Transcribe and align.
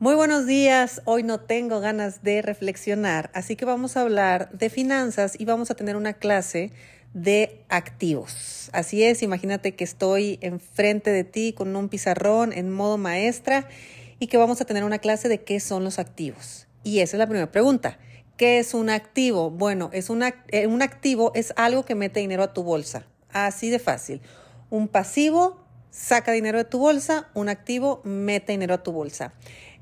Muy 0.00 0.14
buenos 0.14 0.46
días, 0.46 1.02
hoy 1.06 1.24
no 1.24 1.40
tengo 1.40 1.80
ganas 1.80 2.22
de 2.22 2.40
reflexionar, 2.40 3.32
así 3.34 3.56
que 3.56 3.64
vamos 3.64 3.96
a 3.96 4.02
hablar 4.02 4.48
de 4.52 4.70
finanzas 4.70 5.34
y 5.36 5.44
vamos 5.44 5.72
a 5.72 5.74
tener 5.74 5.96
una 5.96 6.12
clase 6.12 6.70
de 7.14 7.64
activos. 7.68 8.70
Así 8.72 9.02
es, 9.02 9.24
imagínate 9.24 9.74
que 9.74 9.82
estoy 9.82 10.38
enfrente 10.40 11.10
de 11.10 11.24
ti 11.24 11.52
con 11.52 11.74
un 11.74 11.88
pizarrón 11.88 12.52
en 12.52 12.70
modo 12.70 12.96
maestra 12.96 13.66
y 14.20 14.28
que 14.28 14.36
vamos 14.36 14.60
a 14.60 14.66
tener 14.66 14.84
una 14.84 15.00
clase 15.00 15.28
de 15.28 15.42
qué 15.42 15.58
son 15.58 15.82
los 15.82 15.98
activos. 15.98 16.68
Y 16.84 17.00
esa 17.00 17.16
es 17.16 17.18
la 17.18 17.26
primera 17.26 17.50
pregunta. 17.50 17.98
¿Qué 18.36 18.60
es 18.60 18.74
un 18.74 18.90
activo? 18.90 19.50
Bueno, 19.50 19.90
es 19.92 20.10
eh, 20.10 20.66
un 20.68 20.82
activo 20.82 21.32
es 21.34 21.52
algo 21.56 21.84
que 21.84 21.96
mete 21.96 22.20
dinero 22.20 22.44
a 22.44 22.52
tu 22.52 22.62
bolsa. 22.62 23.04
Así 23.32 23.68
de 23.68 23.80
fácil. 23.80 24.20
Un 24.70 24.86
pasivo 24.86 25.58
saca 25.90 26.30
dinero 26.30 26.58
de 26.58 26.64
tu 26.64 26.78
bolsa, 26.78 27.28
un 27.34 27.48
activo 27.48 28.00
mete 28.04 28.52
dinero 28.52 28.74
a 28.74 28.82
tu 28.84 28.92
bolsa. 28.92 29.32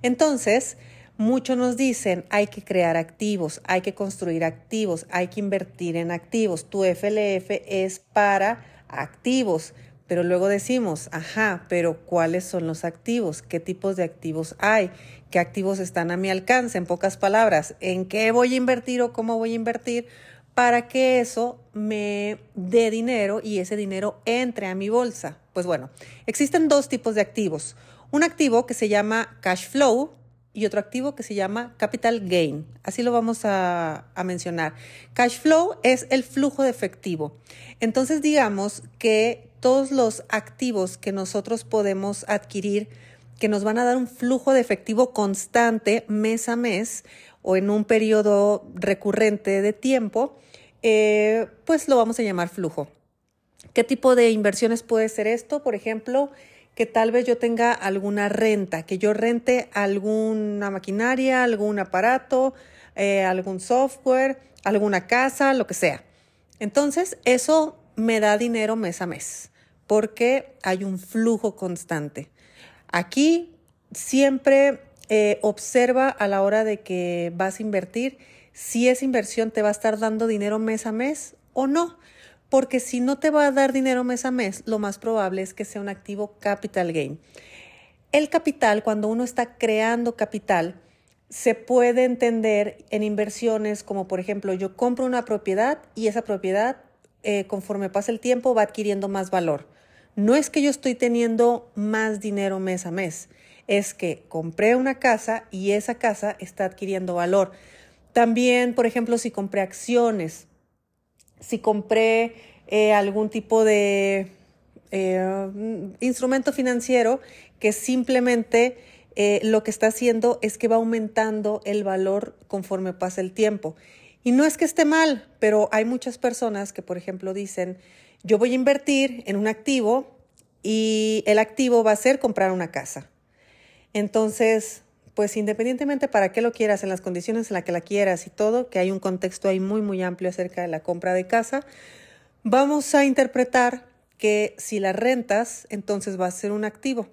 Entonces, 0.02 0.76
muchos 1.16 1.56
nos 1.56 1.76
dicen, 1.76 2.25
hay 2.30 2.46
que 2.46 2.62
crear 2.62 2.96
activos, 2.96 3.61
hay 3.64 3.80
que 3.80 3.94
construir 3.94 4.44
activos, 4.44 5.07
hay 5.11 5.29
que 5.29 5.40
invertir 5.40 5.96
en 5.96 6.11
activos. 6.11 6.68
Tu 6.68 6.84
FLF 6.84 7.50
es 7.66 8.00
para 8.00 8.64
activos. 8.88 9.74
Pero 10.07 10.22
luego 10.22 10.46
decimos, 10.46 11.08
ajá, 11.11 11.66
pero 11.68 12.04
¿cuáles 12.07 12.44
son 12.44 12.68
los 12.68 12.85
activos? 12.85 13.43
¿Qué 13.43 13.58
tipos 13.58 13.96
de 13.96 14.04
activos 14.04 14.54
hay? 14.61 14.90
¿Qué 15.30 15.40
activos 15.40 15.80
están 15.80 16.13
a 16.13 16.16
mi 16.16 16.30
alcance? 16.30 16.79
En 16.79 16.86
pocas 16.86 17.16
palabras, 17.16 17.74
¿en 17.80 18.07
qué 18.07 18.30
voy 18.30 18.54
a 18.54 18.57
invertir 18.57 19.02
o 19.02 19.13
cómo 19.13 19.36
voy 19.36 19.52
a 19.52 19.57
invertir 19.57 20.07
para 20.54 20.86
que 20.86 21.18
eso 21.18 21.60
me 21.72 22.38
dé 22.54 22.90
dinero 22.90 23.40
y 23.43 23.58
ese 23.58 23.74
dinero 23.74 24.21
entre 24.26 24.68
a 24.68 24.76
mi 24.76 24.90
bolsa? 24.90 25.38
Pues 25.52 25.66
bueno, 25.66 25.90
existen 26.26 26.68
dos 26.68 26.88
tipos 26.88 27.16
de 27.16 27.22
activos 27.22 27.74
un 28.10 28.22
activo 28.24 28.66
que 28.66 28.74
se 28.74 28.88
llama 28.88 29.38
cash 29.40 29.68
flow 29.68 30.12
y 30.56 30.64
otro 30.64 30.80
activo 30.80 31.14
que 31.14 31.22
se 31.22 31.34
llama 31.34 31.74
capital 31.76 32.20
gain. 32.27 32.66
Así 32.82 33.02
lo 33.02 33.12
vamos 33.12 33.41
a, 33.44 34.06
mencionar. 34.24 34.74
Cash 35.12 35.38
flow 35.38 35.76
es 35.82 36.06
el 36.08 36.24
flujo 36.24 36.62
de 36.62 36.70
efectivo. 36.70 37.36
Entonces 37.78 38.22
digamos 38.22 38.82
que 38.98 39.50
todos 39.60 39.90
los 39.90 40.24
activos 40.30 40.96
que 40.96 41.12
nosotros 41.12 41.64
podemos 41.64 42.24
adquirir, 42.26 42.88
que 43.38 43.48
nos 43.48 43.64
van 43.64 43.78
a 43.78 43.84
dar 43.84 43.98
un 43.98 44.08
flujo 44.08 44.54
de 44.54 44.60
efectivo 44.60 45.12
constante 45.12 46.06
mes 46.08 46.48
a 46.48 46.56
mes 46.56 47.04
o 47.42 47.56
en 47.56 47.68
un 47.68 47.84
periodo 47.84 48.66
recurrente 48.74 49.60
de 49.60 49.74
tiempo, 49.74 50.38
eh, 50.82 51.48
pues 51.66 51.86
lo 51.86 51.98
vamos 51.98 52.18
a 52.18 52.22
llamar 52.22 52.48
flujo. 52.48 52.88
¿Qué 53.74 53.84
tipo 53.84 54.14
de 54.14 54.30
inversiones 54.30 54.82
puede 54.82 55.10
ser 55.10 55.26
esto? 55.26 55.62
Por 55.62 55.74
ejemplo, 55.74 56.30
que 56.77 56.84
tal 56.84 57.10
vez 57.10 57.24
yo 57.24 57.38
tenga 57.38 57.72
alguna 57.72 58.28
renta, 58.28 58.84
que 58.84 58.98
yo 58.98 59.14
rente 59.14 59.70
alguna 59.72 60.70
maquinaria, 60.70 61.42
algún 61.42 61.78
aparato, 61.78 62.52
eh, 62.94 63.24
algún 63.24 63.60
software, 63.60 64.38
alguna 64.62 65.06
casa, 65.06 65.54
lo 65.54 65.66
que 65.66 65.72
sea. 65.72 66.04
Entonces, 66.60 67.16
eso 67.24 67.78
me 67.97 68.20
da 68.20 68.36
dinero 68.36 68.77
mes 68.77 69.00
a 69.00 69.06
mes, 69.06 69.50
porque 69.86 70.54
hay 70.62 70.84
un 70.84 70.98
flujo 70.98 71.56
constante. 71.56 72.28
Aquí 72.92 73.56
siempre 73.92 74.82
eh, 75.08 75.38
observa 75.41 76.10
a 76.10 76.28
la 76.28 76.42
hora 76.42 76.62
de 76.62 76.80
que 76.80 77.32
vas 77.34 77.58
a 77.58 77.62
invertir 77.62 78.19
si 78.52 78.91
esa 78.91 79.06
inversión 79.06 79.50
te 79.50 79.62
va 79.62 79.69
a 79.69 79.72
estar 79.72 79.98
dando 79.98 80.27
dinero 80.27 80.58
mes 80.58 80.84
a 80.84 80.92
mes 80.92 81.36
o 81.54 81.66
no 81.66 81.97
porque 82.48 82.80
si 82.80 83.00
no 83.00 83.19
te 83.19 83.30
va 83.30 83.47
a 83.47 83.52
dar 83.52 83.72
dinero 83.72 84.05
mes 84.05 84.25
a 84.25 84.30
mes, 84.30 84.62
lo 84.66 84.78
más 84.78 84.98
probable 84.98 85.42
es 85.42 85.55
que 85.55 85.64
sea 85.64 85.80
un 85.80 85.89
activo 85.89 86.36
capital 86.39 86.92
gain. 86.92 87.19
El 88.12 88.28
capital, 88.28 88.83
cuando 88.83 89.08
uno 89.08 89.25
está 89.25 89.56
creando 89.58 90.16
capital, 90.16 90.80
se 91.28 91.55
puede 91.55 92.05
entender 92.05 92.78
en 92.91 93.03
inversiones 93.03 93.83
como 93.83 94.06
por 94.06 94.20
ejemplo 94.20 94.55
yo 94.55 94.77
compro 94.77 95.05
una 95.05 95.25
propiedad 95.25 95.78
y 95.97 96.06
esa 96.06 96.22
propiedad 96.22 96.77
eh, 97.25 97.47
conforme 97.48 97.91
pasa 97.91 98.12
el 98.12 98.20
tiempo 98.20 98.54
va 98.54 98.62
adquiriendo 98.62 99.09
más 99.09 99.31
valor. 99.31 99.66
No 100.15 100.34
es 100.34 100.49
que 100.49 100.62
yo 100.62 100.70
estoy 100.70 100.94
teniendo 100.94 101.70
más 101.75 102.20
dinero 102.20 102.60
mes 102.60 102.87
a 102.87 102.91
mes, 102.91 103.28
es 103.66 103.93
que 103.93 104.22
compré 104.28 104.76
una 104.76 104.99
casa 104.99 105.44
y 105.50 105.72
esa 105.72 105.97
casa 105.97 106.37
está 106.38 106.65
adquiriendo 106.65 107.15
valor. 107.15 107.50
También, 108.12 108.75
por 108.75 108.87
ejemplo, 108.87 109.19
si 109.19 109.31
compré 109.31 109.60
acciones, 109.60 110.47
si 111.41 111.58
compré 111.58 112.34
eh, 112.69 112.92
algún 112.92 113.30
tipo 113.30 113.64
de 113.64 114.28
eh, 114.91 115.94
instrumento 116.00 116.52
financiero 116.52 117.20
que 117.58 117.72
simplemente 117.72 118.78
eh, 119.14 119.41
lo 119.42 119.62
que 119.62 119.70
está 119.70 119.86
haciendo 119.88 120.38
es 120.42 120.58
que 120.58 120.69
va 120.69 120.76
aumentando 120.76 121.60
el 121.64 121.84
valor 121.84 122.36
conforme 122.48 122.92
pasa 122.92 123.20
el 123.20 123.32
tiempo. 123.32 123.75
Y 124.22 124.32
no 124.32 124.44
es 124.44 124.56
que 124.56 124.64
esté 124.64 124.84
mal, 124.84 125.26
pero 125.38 125.69
hay 125.72 125.84
muchas 125.84 126.19
personas 126.19 126.72
que, 126.72 126.82
por 126.82 126.96
ejemplo, 126.98 127.32
dicen, 127.32 127.78
yo 128.25 128.38
voy 128.38 128.52
a 128.52 128.54
invertir 128.54 129.22
en 129.26 129.36
un 129.36 129.46
activo 129.46 130.16
y 130.62 131.22
el 131.26 131.38
activo 131.38 131.84
va 131.84 131.92
a 131.92 131.96
ser 131.96 132.19
comprar 132.19 132.50
una 132.50 132.72
casa. 132.72 133.08
Entonces, 133.92 134.82
pues 135.16 135.38
independientemente 135.38 136.09
para 136.09 136.31
qué 136.31 136.43
lo 136.43 136.53
quieras, 136.53 136.82
en 136.82 136.91
las 136.91 137.00
condiciones 137.00 137.50
en 137.50 137.54
las 137.54 137.65
que 137.65 137.72
la 137.72 137.81
quieras 137.81 138.27
y 138.27 138.31
todo, 138.31 138.69
que 138.69 138.78
hay 138.78 138.91
un 138.91 139.00
contexto 139.00 139.49
ahí 139.49 139.59
muy, 139.59 139.81
muy 139.81 140.03
amplio 140.03 140.28
acerca 140.28 140.60
de 140.60 140.69
la 140.69 140.81
compra 140.81 141.15
de 141.15 141.27
casa, 141.27 141.62
vamos 142.43 142.94
a 142.94 143.06
interpretar 143.06 143.87
que 144.19 144.55
si 144.59 144.78
la 144.78 144.93
rentas, 144.93 145.66
entonces 145.71 146.21
va 146.21 146.26
a 146.26 146.31
ser 146.31 146.53
un 146.53 146.66
activo. 146.66 147.09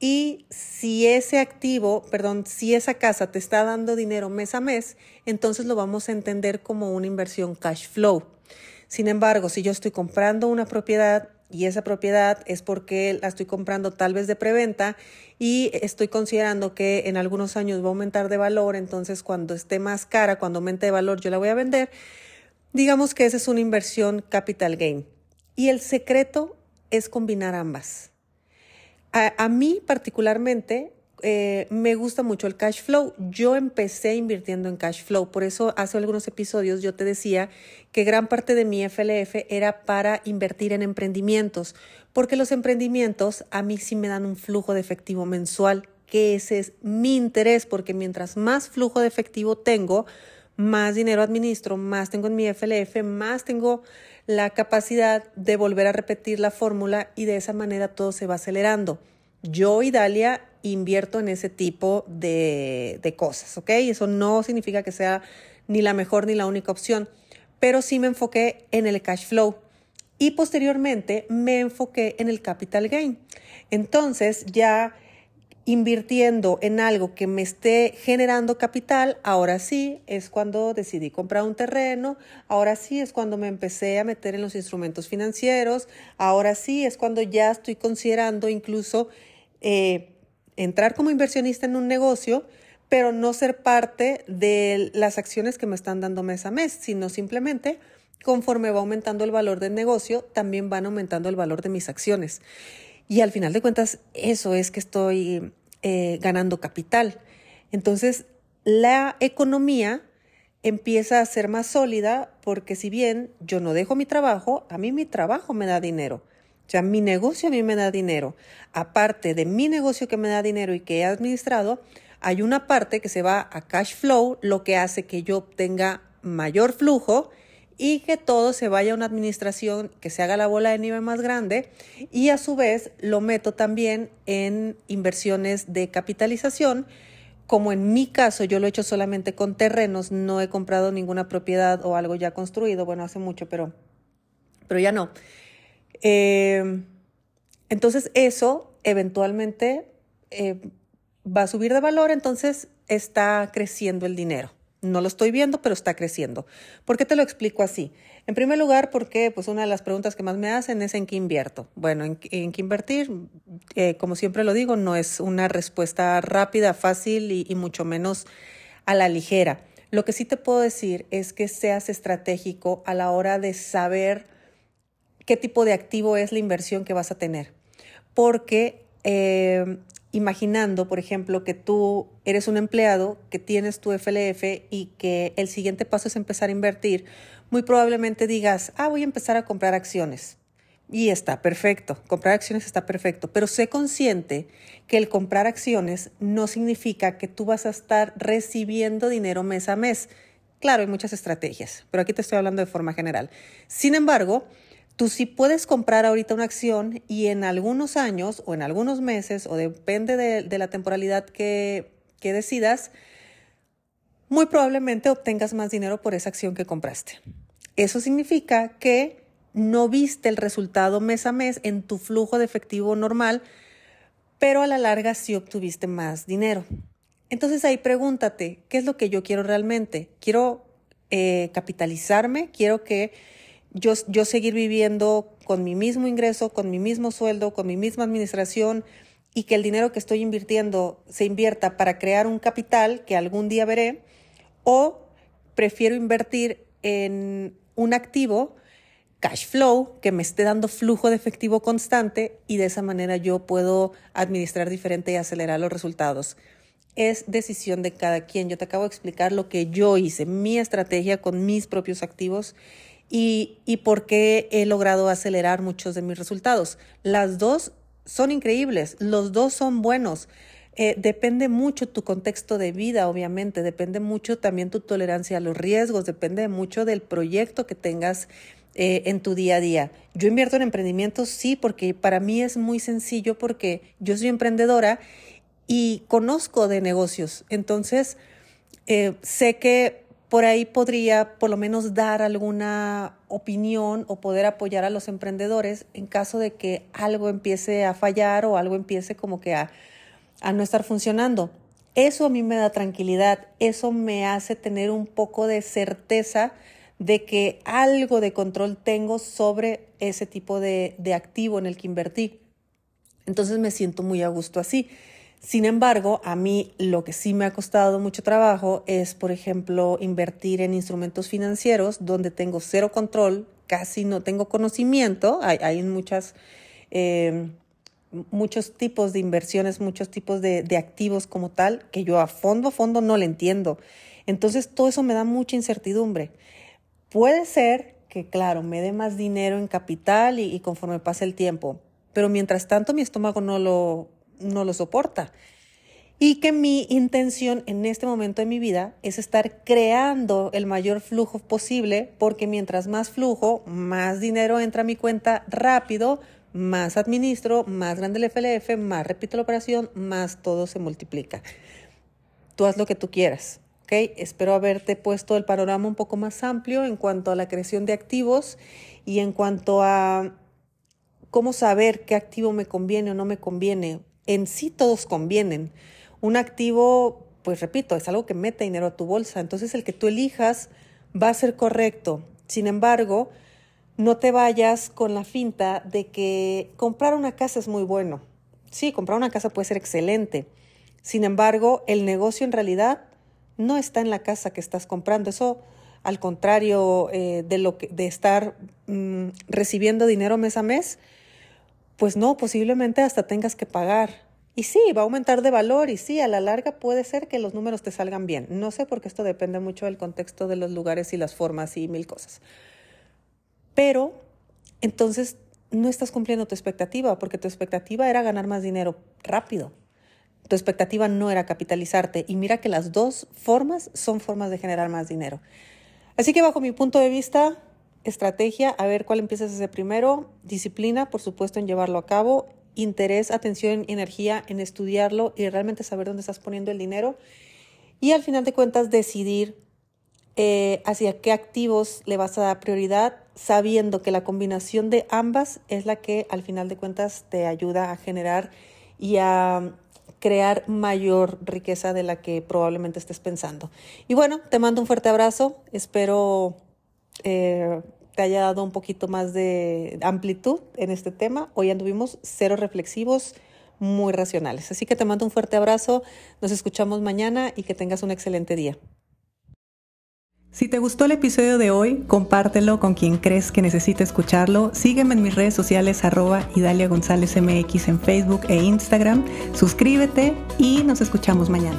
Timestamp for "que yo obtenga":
125.04-126.02